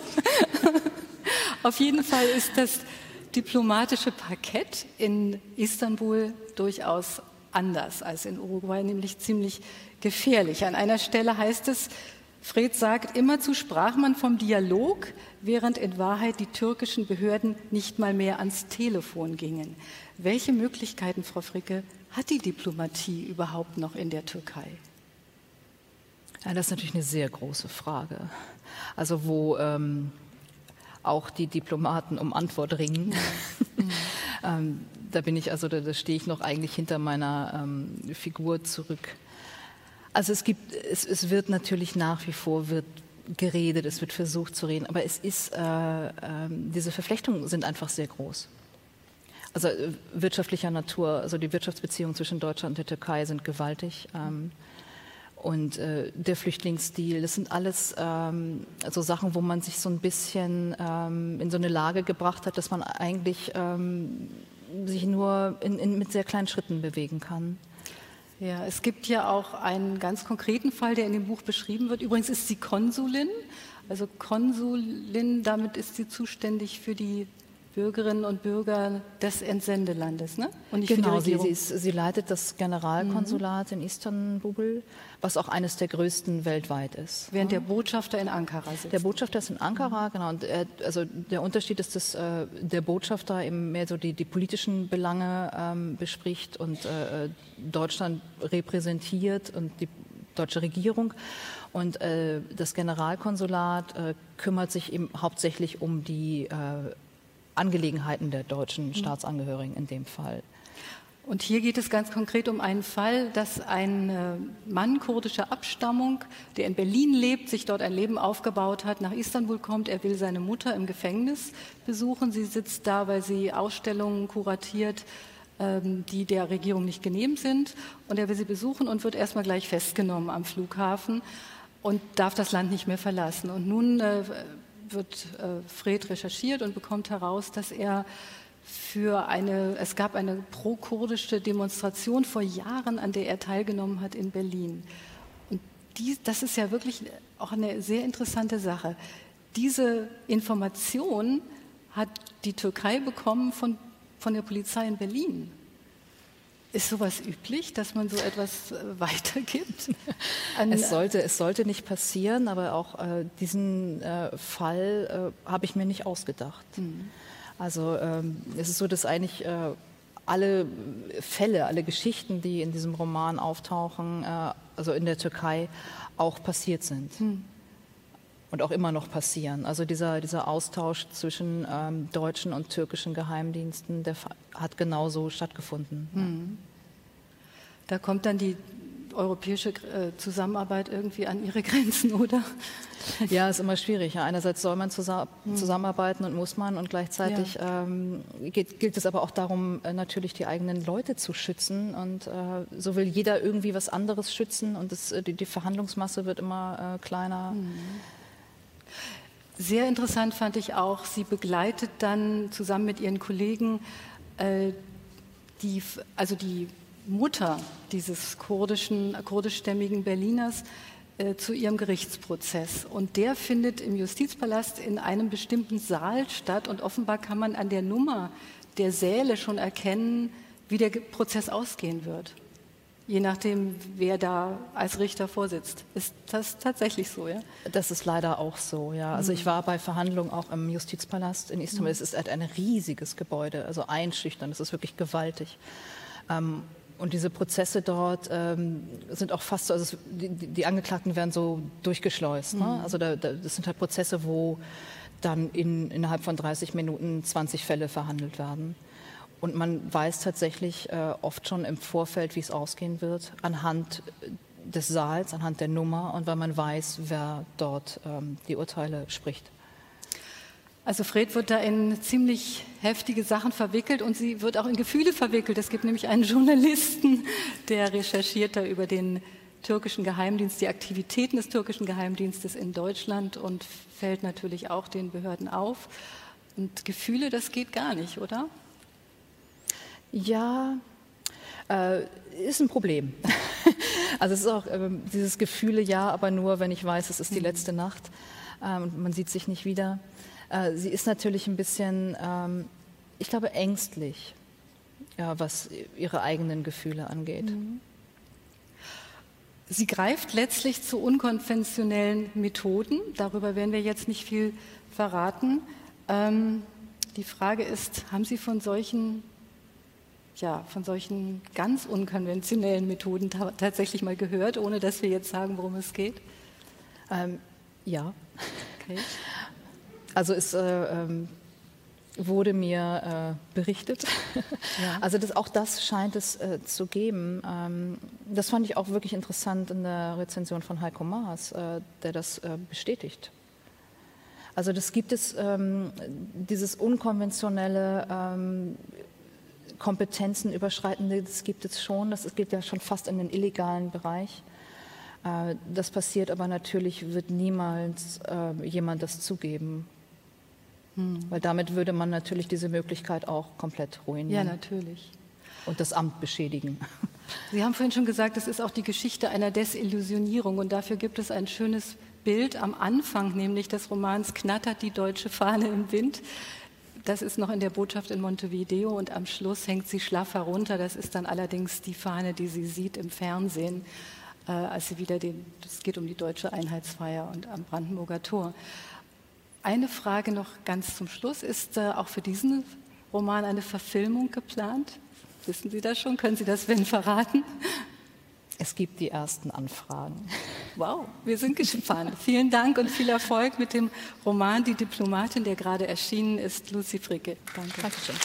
Auf 1.64 1.80
jeden 1.80 2.04
Fall 2.04 2.26
ist 2.28 2.52
das 2.56 2.80
diplomatische 3.36 4.12
Parkett 4.12 4.86
in 4.98 5.42
Istanbul 5.56 6.34
durchaus 6.56 7.22
anders 7.52 8.02
als 8.02 8.26
in 8.26 8.40
Uruguay, 8.40 8.84
nämlich 8.84 9.18
ziemlich 9.18 9.62
gefährlich. 10.02 10.66
An 10.66 10.76
einer 10.76 10.98
Stelle 10.98 11.38
heißt 11.38 11.68
es, 11.68 11.90
Fred 12.42 12.76
sagt, 12.76 13.18
immerzu 13.18 13.56
sprach 13.56 13.96
man 13.96 14.16
vom 14.16 14.38
Dialog, 14.38 15.08
während 15.42 15.80
in 15.80 15.98
Wahrheit 15.98 16.40
die 16.40 16.46
türkischen 16.46 17.08
Behörden 17.08 17.56
nicht 17.72 17.98
mal 17.98 18.14
mehr 18.14 18.38
ans 18.38 18.68
Telefon 18.68 19.36
gingen. 19.36 19.76
Welche 20.20 20.54
Möglichkeiten, 20.54 21.24
Frau 21.24 21.42
Fricke, 21.42 21.84
hat 22.12 22.30
die 22.30 22.38
Diplomatie 22.38 23.24
überhaupt 23.24 23.80
noch 23.80 23.96
in 23.96 24.12
der 24.12 24.26
Türkei? 24.26 24.68
Ja, 26.46 26.54
das 26.54 26.68
ist 26.68 26.72
natürlich 26.72 26.94
eine 26.94 27.04
sehr 27.04 27.28
große 27.28 27.68
Frage. 27.68 28.18
Also 28.96 29.26
wo 29.26 29.58
ähm, 29.58 30.12
auch 31.02 31.30
die 31.30 31.48
Diplomaten 31.48 32.18
um 32.18 32.34
Antwort 32.34 32.78
ringen. 32.78 33.14
Mhm. 33.78 33.92
ähm, 34.44 34.86
da 35.12 35.22
bin 35.22 35.36
ich, 35.36 35.52
also 35.52 35.68
da, 35.68 35.82
da 35.82 35.94
stehe 35.94 36.16
ich 36.16 36.28
noch 36.28 36.42
eigentlich 36.42 36.76
hinter 36.76 37.00
meiner 37.00 37.62
ähm, 37.64 38.14
Figur 38.14 38.64
zurück. 38.64 39.16
Also 40.14 40.32
es 40.32 40.44
gibt, 40.44 40.74
es, 40.74 41.06
es, 41.06 41.30
wird 41.30 41.50
natürlich 41.50 41.96
nach 41.96 42.26
wie 42.28 42.34
vor 42.34 42.70
wird 42.70 42.86
geredet, 43.38 43.86
es 43.86 44.02
wird 44.02 44.14
versucht 44.14 44.56
zu 44.56 44.68
reden, 44.68 44.86
aber 44.86 45.04
es 45.04 45.18
ist, 45.18 45.52
äh, 45.54 46.08
äh, 46.08 46.12
diese 46.50 46.92
Verflechtungen 46.92 47.48
sind 47.48 47.66
einfach 47.66 47.90
sehr 47.90 48.08
groß. 48.08 48.48
Also 49.54 49.70
äh, 49.70 49.94
wirtschaftlicher 50.14 50.70
Natur, 50.70 51.22
also 51.22 51.38
die 51.38 51.52
Wirtschaftsbeziehungen 51.52 52.16
zwischen 52.16 52.40
Deutschland 52.40 52.72
und 52.72 52.78
der 52.78 52.86
Türkei 52.86 53.26
sind 53.26 53.44
gewaltig. 53.44 54.08
Ähm, 54.14 54.52
und 55.36 55.78
äh, 55.78 56.12
der 56.16 56.36
Flüchtlingsdeal, 56.36 57.22
das 57.22 57.36
sind 57.36 57.52
alles 57.52 57.94
ähm, 57.98 58.66
so 58.90 59.02
Sachen, 59.02 59.36
wo 59.36 59.42
man 59.42 59.62
sich 59.62 59.78
so 59.78 59.90
ein 59.90 60.00
bisschen 60.00 60.76
ähm, 60.80 61.40
in 61.40 61.52
so 61.52 61.58
eine 61.58 61.68
Lage 61.68 62.04
gebracht 62.04 62.46
hat, 62.46 62.58
dass 62.58 62.72
man 62.72 62.82
eigentlich 62.82 63.52
ähm, 63.54 64.30
sich 64.86 65.06
nur 65.06 65.58
in, 65.62 65.78
in, 65.78 65.98
mit 65.98 66.12
sehr 66.12 66.24
kleinen 66.24 66.48
Schritten 66.48 66.82
bewegen 66.82 67.20
kann. 67.20 67.58
Ja, 68.40 68.66
es 68.66 68.82
gibt 68.82 69.08
ja 69.08 69.30
auch 69.30 69.54
einen 69.54 70.00
ganz 70.00 70.26
konkreten 70.26 70.72
Fall, 70.72 70.96
der 70.96 71.06
in 71.06 71.14
dem 71.14 71.28
Buch 71.28 71.42
beschrieben 71.42 71.90
wird. 71.90 72.02
Übrigens 72.02 72.30
ist 72.30 72.48
sie 72.48 72.58
Konsulin. 72.58 73.30
Also 73.88 74.08
Konsulin, 74.08 75.44
damit 75.44 75.78
ist 75.78 75.96
sie 75.96 76.08
zuständig 76.08 76.80
für 76.80 76.96
die 76.96 77.28
Bürgerinnen 77.76 78.24
und 78.24 78.42
Bürger 78.42 79.02
des 79.22 79.42
Entsendelandes, 79.42 80.38
ne? 80.38 80.50
Und 80.72 80.80
nicht 80.80 80.96
genau, 80.96 81.20
sie, 81.20 81.38
sie, 81.38 81.50
ist, 81.50 81.68
sie, 81.68 81.92
leitet 81.92 82.32
das 82.32 82.56
Generalkonsulat 82.56 83.72
mhm. 83.72 83.80
in 83.80 83.86
Istanbul, 83.86 84.82
was 85.20 85.36
auch 85.36 85.50
eines 85.50 85.76
der 85.76 85.90
größten 85.90 86.46
weltweit 86.46 86.96
ist. 86.96 87.28
Während 87.34 87.52
ja. 87.52 87.60
der 87.60 87.68
Botschafter 87.68 88.18
in 88.18 88.30
Ankara 88.30 88.72
sitzt. 88.72 88.94
Der 88.94 89.00
Botschafter 89.00 89.40
ist 89.40 89.50
in 89.50 89.60
Ankara, 89.60 90.08
mhm. 90.08 90.14
genau. 90.14 90.30
Und 90.30 90.46
er, 90.46 90.66
also 90.86 91.04
der 91.04 91.42
Unterschied 91.42 91.82
ist, 91.82 91.98
dass 91.98 92.16
äh, 92.16 92.48
der 92.62 92.80
Botschafter 92.80 93.44
eben 93.44 93.74
mehr 93.74 93.88
so 93.88 93.98
die, 93.98 94.14
die 94.14 94.26
politischen 94.26 94.88
Belange 94.88 95.52
ähm, 95.54 95.98
bespricht 95.98 96.56
und 96.56 96.86
äh, 96.86 97.28
Deutschland 97.58 98.22
repräsentiert 98.42 99.54
und 99.54 99.72
die 99.82 99.90
deutsche 100.34 100.62
Regierung. 100.62 101.14
Und 101.74 102.00
äh, 102.00 102.40
das 102.56 102.74
Generalkonsulat 102.74 103.98
äh, 103.98 104.14
kümmert 104.38 104.72
sich 104.72 104.94
eben 104.94 105.10
hauptsächlich 105.18 105.82
um 105.82 106.06
die 106.06 106.46
äh, 106.46 106.96
Angelegenheiten 107.56 108.32
der 108.32 108.44
deutschen. 108.44 108.94
Staatsangehörigen 108.94 109.76
in 109.76 109.88
dem 109.88 110.06
Fall. 110.06 110.44
Und 111.26 111.42
hier 111.42 111.60
geht 111.60 111.80
es 111.80 111.90
ganz 111.90 112.12
konkret 112.12 112.48
um 112.48 112.62
einen 112.62 112.84
Fall, 112.84 113.30
dass 113.32 113.60
ein 113.60 114.10
äh, 114.10 114.36
Mann 114.72 115.00
kurdischer 115.00 115.52
Abstammung, 115.52 116.24
der 116.56 116.68
in 116.68 116.76
Berlin 116.76 117.16
lebt, 117.16 117.50
sich 117.50 117.66
dort 117.66 117.82
ein 117.82 117.94
Leben 117.94 118.20
aufgebaut 118.20 118.86
hat, 118.86 119.02
nach 119.02 119.12
Istanbul 119.12 119.58
kommt. 119.58 119.90
Er 119.90 120.04
will 120.04 120.16
seine 120.16 120.40
Mutter 120.40 120.76
im 120.76 120.86
Gefängnis 120.86 121.52
besuchen. 121.88 122.32
Sie 122.32 122.46
sitzt 122.46 122.86
da, 122.86 123.08
weil 123.08 123.24
sie 123.24 123.52
Ausstellungen 123.52 124.28
kuratiert, 124.28 125.04
ähm, 125.60 126.06
die 126.12 126.26
der 126.26 126.52
Regierung 126.52 126.86
nicht 126.86 127.02
genehm 127.02 127.38
sind. 127.38 127.74
Und 128.08 128.20
er 128.20 128.30
will 128.30 128.36
sie 128.36 128.46
besuchen 128.46 128.88
und 128.88 129.04
wird 129.04 129.16
erstmal 129.16 129.44
gleich 129.44 129.68
festgenommen 129.68 130.30
am 130.30 130.46
Flughafen 130.46 131.24
und 131.82 132.02
darf 132.16 132.36
das 132.36 132.52
Land 132.52 132.70
nicht 132.70 132.86
mehr 132.86 133.00
verlassen. 133.00 133.50
Und 133.50 133.68
nun 133.68 134.00
äh, 134.00 134.24
wird 134.90 135.28
äh, 135.38 135.68
Fred 135.68 136.10
recherchiert 136.10 136.62
und 136.62 136.74
bekommt 136.74 137.10
heraus, 137.10 137.52
dass 137.52 137.72
er 137.72 138.06
für 138.66 139.28
eine, 139.28 139.78
es 139.78 139.96
gab 139.96 140.16
eine 140.16 140.44
pro-kurdische 140.52 141.40
Demonstration 141.40 142.26
vor 142.26 142.42
Jahren, 142.42 142.98
an 142.98 143.12
der 143.12 143.28
er 143.28 143.40
teilgenommen 143.40 144.02
hat 144.02 144.16
in 144.16 144.32
Berlin. 144.32 144.84
Und 145.50 145.62
die, 145.98 146.18
das 146.24 146.42
ist 146.42 146.58
ja 146.58 146.72
wirklich 146.72 147.04
auch 147.38 147.52
eine 147.52 147.82
sehr 147.82 148.04
interessante 148.04 148.58
Sache. 148.60 148.96
Diese 149.56 150.08
Information 150.28 151.42
hat 151.92 152.10
die 152.44 152.54
Türkei 152.54 153.00
bekommen 153.00 153.52
von, 153.52 153.78
von 154.20 154.34
der 154.34 154.42
Polizei 154.42 154.88
in 154.88 154.98
Berlin. 154.98 155.52
Ist 156.76 156.90
sowas 156.90 157.22
üblich, 157.26 157.74
dass 157.74 157.96
man 157.96 158.10
so 158.10 158.18
etwas 158.18 158.72
äh, 158.72 158.76
weitergibt? 159.00 159.90
es, 160.70 160.90
sollte, 160.90 161.24
es 161.24 161.38
sollte 161.38 161.66
nicht 161.66 161.86
passieren, 161.86 162.50
aber 162.50 162.74
auch 162.74 163.00
äh, 163.00 163.26
diesen 163.40 164.02
äh, 164.02 164.38
Fall 164.38 165.34
äh, 165.46 165.50
habe 165.50 165.66
ich 165.66 165.76
mir 165.76 165.86
nicht 165.86 166.06
ausgedacht. 166.06 166.66
Mhm. 166.78 167.10
Also 167.58 167.98
ähm, 167.98 168.42
es 168.58 168.68
ist 168.68 168.78
so, 168.78 168.88
dass 168.88 169.06
eigentlich 169.06 169.46
äh, 169.46 169.72
alle 170.26 170.66
Fälle, 171.22 171.66
alle 171.66 171.84
Geschichten, 171.84 172.42
die 172.42 172.62
in 172.62 172.74
diesem 172.74 172.94
Roman 172.94 173.40
auftauchen, 173.40 174.24
äh, 174.24 174.52
also 174.76 174.92
in 174.92 175.06
der 175.06 175.18
Türkei, 175.18 175.70
auch 176.18 176.44
passiert 176.44 176.84
sind. 176.84 177.20
Mhm 177.22 177.46
und 178.56 178.62
auch 178.62 178.72
immer 178.72 178.94
noch 178.94 179.12
passieren. 179.12 179.66
Also 179.66 179.84
dieser, 179.84 180.22
dieser 180.22 180.48
Austausch 180.48 181.08
zwischen 181.10 181.68
ähm, 181.70 182.08
deutschen 182.14 182.54
und 182.54 182.70
türkischen 182.70 183.14
Geheimdiensten, 183.14 184.04
der 184.04 184.16
hat 184.54 184.78
genauso 184.78 185.30
stattgefunden. 185.30 186.08
Mhm. 186.14 186.58
Da 187.88 188.00
kommt 188.00 188.26
dann 188.26 188.38
die 188.38 188.56
europäische 189.14 189.70
äh, 189.70 190.16
Zusammenarbeit 190.18 190.88
irgendwie 190.88 191.28
an 191.28 191.46
ihre 191.46 191.62
Grenzen, 191.64 192.14
oder? 192.14 192.42
Ja, 193.30 193.50
ist 193.50 193.60
immer 193.60 193.76
schwierig. 193.76 194.18
Einerseits 194.18 194.62
soll 194.62 194.76
man 194.76 194.90
mhm. 194.90 195.56
zusammenarbeiten 195.56 196.24
und 196.24 196.34
muss 196.34 196.58
man 196.58 196.78
und 196.78 196.90
gleichzeitig 196.90 197.56
ja. 197.56 197.84
ähm, 197.84 198.24
geht, 198.42 198.80
gilt 198.80 198.98
es 198.98 199.06
aber 199.06 199.22
auch 199.22 199.32
darum, 199.32 199.82
äh, 199.84 199.94
natürlich 199.94 200.34
die 200.34 200.46
eigenen 200.46 200.86
Leute 200.86 201.16
zu 201.16 201.34
schützen 201.34 201.94
und 201.94 202.28
äh, 202.28 202.32
so 202.78 202.96
will 202.96 203.06
jeder 203.06 203.42
irgendwie 203.42 203.74
was 203.74 203.90
anderes 203.90 204.34
schützen 204.34 204.76
und 204.76 204.92
das, 204.92 205.12
äh, 205.12 205.22
die, 205.22 205.34
die, 205.34 205.46
Verhandlungsmasse 205.46 206.26
wird 206.26 206.40
immer 206.40 206.96
äh, 206.96 207.06
kleiner. 207.06 207.52
Mhm. 207.52 207.74
Sehr 209.58 209.88
interessant 209.88 210.34
fand 210.34 210.58
ich 210.58 210.74
auch, 210.74 211.06
sie 211.06 211.24
begleitet 211.24 211.90
dann 212.00 212.52
zusammen 212.52 212.86
mit 212.86 213.00
ihren 213.00 213.20
Kollegen 213.20 213.80
äh, 214.38 214.72
die, 215.62 215.82
also 216.18 216.36
die 216.36 216.68
Mutter 217.08 217.60
dieses 217.92 218.38
kurdischen, 218.38 219.16
kurdischstämmigen 219.24 220.04
Berliners 220.04 220.64
äh, 221.18 221.36
zu 221.36 221.54
ihrem 221.54 221.78
Gerichtsprozess. 221.78 222.84
Und 222.84 223.16
der 223.16 223.36
findet 223.36 223.80
im 223.80 223.96
Justizpalast 223.96 224.80
in 224.80 225.00
einem 225.00 225.30
bestimmten 225.30 225.80
Saal 225.80 226.30
statt 226.30 226.68
und 226.68 226.82
offenbar 226.82 227.18
kann 227.18 227.38
man 227.38 227.56
an 227.56 227.70
der 227.70 227.82
Nummer 227.82 228.32
der 228.78 228.92
Säle 228.92 229.38
schon 229.38 229.58
erkennen, 229.58 230.34
wie 230.68 230.78
der 230.78 230.90
Prozess 230.90 231.48
ausgehen 231.48 232.04
wird 232.04 232.36
je 233.08 233.20
nachdem, 233.20 233.76
wer 233.96 234.18
da 234.18 234.58
als 234.74 235.00
Richter 235.00 235.28
vorsitzt. 235.28 235.86
Ist 235.94 236.14
das 236.32 236.58
tatsächlich 236.58 237.10
so, 237.10 237.28
ja? 237.28 237.40
Das 237.72 237.92
ist 237.92 238.06
leider 238.06 238.40
auch 238.40 238.58
so, 238.58 238.94
ja. 238.94 239.16
Also 239.16 239.32
ich 239.32 239.46
war 239.46 239.62
bei 239.64 239.78
Verhandlungen 239.78 240.32
auch 240.32 240.52
im 240.52 240.70
Justizpalast 240.70 241.52
in 241.52 241.62
Istanbul. 241.62 241.90
Mhm. 241.90 241.92
Es 241.92 242.02
ist 242.02 242.16
halt 242.16 242.30
ein 242.30 242.42
riesiges 242.42 243.16
Gebäude, 243.16 243.66
also 243.66 243.86
einschüchtern, 243.88 244.52
es 244.52 244.60
ist 244.60 244.72
wirklich 244.72 244.98
gewaltig. 244.98 245.58
Ähm, 246.30 246.64
und 246.98 247.12
diese 247.14 247.30
Prozesse 247.30 247.82
dort 247.82 248.30
ähm, 248.32 248.88
sind 249.10 249.34
auch 249.34 249.42
fast 249.42 249.68
so, 249.68 249.74
also 249.74 249.98
die, 250.10 250.30
die, 250.30 250.66
Angeklagten 250.66 251.16
werden 251.16 251.32
so 251.32 251.62
durchgeschleust. 251.84 252.54
Ne? 252.56 252.64
Mhm. 252.64 252.84
Also 252.84 252.98
da, 252.98 253.18
da, 253.18 253.34
das 253.34 253.56
sind 253.56 253.68
halt 253.68 253.78
Prozesse, 253.78 254.24
wo 254.24 254.58
dann 255.22 255.50
in, 255.52 255.92
innerhalb 255.92 256.24
von 256.24 256.38
30 256.38 256.74
Minuten 256.74 257.24
20 257.24 257.66
Fälle 257.66 257.90
verhandelt 257.90 258.40
werden. 258.40 258.76
Und 259.42 259.56
man 259.56 259.94
weiß 259.94 260.22
tatsächlich 260.22 260.90
äh, 260.90 261.14
oft 261.22 261.48
schon 261.48 261.66
im 261.66 261.78
Vorfeld, 261.78 262.36
wie 262.36 262.40
es 262.40 262.52
ausgehen 262.52 263.02
wird, 263.02 263.32
anhand 263.42 264.02
des 264.64 264.88
Saals, 264.88 265.34
anhand 265.34 265.62
der 265.62 265.68
Nummer 265.68 266.14
und 266.14 266.26
weil 266.28 266.36
man 266.36 266.56
weiß, 266.56 267.02
wer 267.06 267.46
dort 267.58 268.00
ähm, 268.06 268.38
die 268.48 268.56
Urteile 268.56 269.06
spricht. 269.08 269.52
Also 270.86 271.04
Fred 271.04 271.34
wird 271.34 271.50
da 271.50 271.58
in 271.58 272.00
ziemlich 272.02 272.64
heftige 272.82 273.24
Sachen 273.24 273.52
verwickelt 273.52 274.04
und 274.04 274.16
sie 274.16 274.42
wird 274.42 274.58
auch 274.58 274.68
in 274.68 274.76
Gefühle 274.76 275.14
verwickelt. 275.14 275.58
Es 275.58 275.70
gibt 275.70 275.84
nämlich 275.84 276.08
einen 276.08 276.24
Journalisten, 276.24 277.26
der 277.70 277.92
recherchiert 277.92 278.56
da 278.56 278.64
über 278.64 278.86
den 278.86 279.22
türkischen 279.64 280.04
Geheimdienst, 280.04 280.62
die 280.62 280.68
Aktivitäten 280.68 281.38
des 281.38 281.50
türkischen 281.50 281.88
Geheimdienstes 281.88 282.54
in 282.54 282.72
Deutschland 282.72 283.36
und 283.36 283.66
fällt 284.00 284.22
natürlich 284.22 284.70
auch 284.70 284.88
den 284.88 285.10
Behörden 285.10 285.48
auf. 285.48 285.90
Und 286.56 286.86
Gefühle, 286.86 287.32
das 287.32 287.52
geht 287.52 287.74
gar 287.74 287.96
nicht, 287.96 288.20
oder? 288.20 288.48
Ja, 290.16 290.78
Äh, 291.68 292.04
ist 292.48 292.62
ein 292.62 292.68
Problem. 292.68 293.14
also 294.20 294.36
es 294.36 294.42
ist 294.42 294.48
auch 294.48 294.68
äh, 294.68 294.90
dieses 295.12 295.40
Gefühle, 295.40 295.82
ja, 295.82 296.12
aber 296.12 296.30
nur, 296.30 296.60
wenn 296.60 296.70
ich 296.70 296.84
weiß, 296.84 297.10
es 297.10 297.20
ist 297.20 297.32
die 297.32 297.40
mhm. 297.40 297.46
letzte 297.46 297.74
Nacht 297.74 298.04
ähm, 298.64 298.84
und 298.84 299.00
man 299.00 299.14
sieht 299.14 299.32
sich 299.32 299.48
nicht 299.48 299.66
wieder. 299.66 299.98
Äh, 300.50 300.76
sie 300.76 300.90
ist 300.90 301.08
natürlich 301.08 301.48
ein 301.48 301.56
bisschen, 301.56 302.16
ähm, 302.22 302.66
ich 303.18 303.30
glaube, 303.30 303.54
ängstlich, 303.54 304.36
ja, 305.18 305.40
was 305.40 305.70
ihre 305.98 306.22
eigenen 306.22 306.64
Gefühle 306.64 307.10
angeht. 307.10 307.50
Mhm. 307.50 307.82
Sie 309.68 309.88
greift 309.88 310.34
letztlich 310.34 310.84
zu 310.84 311.00
unkonventionellen 311.00 312.30
Methoden. 312.36 313.00
Darüber 313.18 313.56
werden 313.56 313.72
wir 313.72 313.82
jetzt 313.82 314.08
nicht 314.08 314.24
viel 314.24 314.54
verraten. 314.92 315.62
Ähm, 316.08 316.62
die 317.18 317.24
Frage 317.24 317.64
ist, 317.64 318.06
haben 318.12 318.24
Sie 318.24 318.38
von 318.38 318.62
solchen, 318.62 319.24
ja, 320.42 320.64
von 320.68 320.84
solchen 320.84 321.42
ganz 321.54 321.86
unkonventionellen 321.86 322.88
Methoden 322.88 323.30
ta 323.30 323.52
tatsächlich 323.52 324.02
mal 324.02 324.16
gehört, 324.16 324.58
ohne 324.58 324.80
dass 324.80 325.02
wir 325.02 325.10
jetzt 325.10 325.30
sagen, 325.30 325.58
worum 325.58 325.76
es 325.76 325.94
geht? 325.94 326.22
Ähm, 327.12 327.40
ja. 327.86 328.14
Okay. 328.82 328.98
Also 330.14 330.34
es 330.34 330.54
äh, 330.54 330.60
ähm, 330.62 331.28
wurde 332.18 332.54
mir 332.54 333.36
äh, 333.36 333.56
berichtet. 333.56 334.06
Ja. 334.82 334.98
Also 335.00 335.18
das, 335.18 335.34
auch 335.34 335.48
das 335.48 335.86
scheint 335.86 336.18
es 336.18 336.36
äh, 336.36 336.62
zu 336.64 336.86
geben. 336.86 337.42
Ähm, 337.48 337.98
das 338.26 338.50
fand 338.50 338.66
ich 338.66 338.76
auch 338.76 338.90
wirklich 338.90 339.14
interessant 339.14 339.72
in 339.72 339.84
der 339.84 340.18
Rezension 340.18 340.62
von 340.62 340.82
Heiko 340.82 341.06
Maas, 341.06 341.54
äh, 341.54 341.80
der 342.04 342.12
das 342.12 342.40
äh, 342.40 342.58
bestätigt. 342.70 343.32
Also 344.54 344.74
das 344.74 344.92
gibt 344.92 345.14
es, 345.14 345.34
ähm, 345.38 345.92
dieses 346.34 346.76
unkonventionelle 346.76 348.08
ähm, 348.10 348.78
Kompetenzen 349.80 350.54
überschreitende, 350.54 351.22
das 351.22 351.44
gibt 351.44 351.66
es 351.66 351.84
schon. 351.84 352.12
Das 352.12 352.36
geht 352.36 352.52
ja 352.52 352.62
schon 352.62 352.80
fast 352.80 353.08
in 353.08 353.18
den 353.18 353.30
illegalen 353.30 353.92
Bereich. 353.92 354.44
Äh, 355.24 355.56
das 355.74 355.92
passiert 355.92 356.32
aber 356.32 356.48
natürlich, 356.48 357.14
wird 357.14 357.30
niemals 357.30 358.20
äh, 358.28 358.66
jemand 358.66 359.04
das 359.04 359.20
zugeben. 359.20 359.88
Hm. 360.96 361.20
Weil 361.30 361.42
damit 361.42 361.76
würde 361.76 361.94
man 361.94 362.10
natürlich 362.10 362.48
diese 362.48 362.70
Möglichkeit 362.70 363.28
auch 363.28 363.58
komplett 363.58 364.00
ruinieren. 364.08 364.30
Ja, 364.30 364.44
natürlich. 364.44 365.12
Und 365.66 365.80
das 365.80 365.94
Amt 365.94 366.22
beschädigen. 366.22 366.80
Sie 367.52 367.64
haben 367.64 367.74
vorhin 367.74 367.92
schon 367.92 368.06
gesagt, 368.06 368.38
es 368.38 368.48
ist 368.48 368.62
auch 368.62 368.70
die 368.70 368.84
Geschichte 368.84 369.30
einer 369.30 369.52
Desillusionierung 369.52 370.60
und 370.60 370.72
dafür 370.72 370.96
gibt 370.96 371.18
es 371.18 371.32
ein 371.32 371.48
schönes 371.48 371.96
Bild 372.24 372.56
am 372.56 372.74
Anfang, 372.74 373.36
nämlich 373.36 373.68
des 373.68 373.90
Romans 373.90 374.34
Knattert 374.34 374.82
die 374.82 374.92
deutsche 374.92 375.30
Fahne 375.30 375.68
im 375.68 375.92
Wind. 375.92 376.22
Das 377.06 377.22
ist 377.22 377.38
noch 377.38 377.52
in 377.52 377.60
der 377.60 377.70
Botschaft 377.70 378.10
in 378.10 378.20
Montevideo 378.20 378.90
und 378.90 379.12
am 379.12 379.28
Schluss 379.28 379.68
hängt 379.68 379.88
sie 379.88 380.00
schlaff 380.00 380.34
herunter. 380.34 380.80
Das 380.80 380.96
ist 380.96 381.14
dann 381.14 381.28
allerdings 381.28 381.82
die 381.82 381.94
Fahne, 381.94 382.34
die 382.34 382.48
sie 382.48 382.66
sieht 382.66 382.98
im 382.98 383.12
Fernsehen, 383.12 383.86
äh, 384.48 384.52
als 384.52 384.88
sie 384.88 384.98
wieder 384.98 385.20
den, 385.20 385.46
es 385.64 385.82
geht 385.82 386.00
um 386.00 386.08
die 386.08 386.16
deutsche 386.16 386.52
Einheitsfeier 386.52 387.32
und 387.32 387.48
am 387.48 387.64
Brandenburger 387.64 388.24
Tor. 388.24 388.56
Eine 389.62 389.88
Frage 389.88 390.32
noch 390.32 390.50
ganz 390.66 390.98
zum 390.98 391.08
Schluss. 391.08 391.44
Ist 391.44 391.78
äh, 391.78 391.92
auch 391.92 392.08
für 392.08 392.22
diesen 392.22 392.64
Roman 393.14 393.46
eine 393.46 393.62
Verfilmung 393.62 394.32
geplant? 394.32 394.98
Wissen 395.46 395.70
Sie 395.70 395.82
das 395.82 396.00
schon? 396.00 396.18
Können 396.18 396.38
Sie 396.38 396.46
das 396.46 396.68
wenn 396.68 396.86
verraten? 396.86 397.44
Es 398.58 398.74
gibt 398.74 399.00
die 399.00 399.10
ersten 399.10 399.52
Anfragen. 399.52 400.28
Wow, 400.78 401.08
wir 401.24 401.38
sind 401.38 401.56
gespannt. 401.56 402.14
Vielen 402.20 402.50
Dank 402.50 402.78
und 402.78 402.90
viel 402.90 403.08
Erfolg 403.08 403.58
mit 403.60 403.74
dem 403.74 403.90
Roman 404.26 404.64
Die 404.64 404.74
Diplomatin, 404.74 405.44
der 405.44 405.56
gerade 405.56 405.88
erschienen 405.88 406.38
ist. 406.38 406.72
Lucy 406.72 407.00
Fricke. 407.00 407.38
Danke. 407.56 407.82
Dankeschön. 407.82 408.16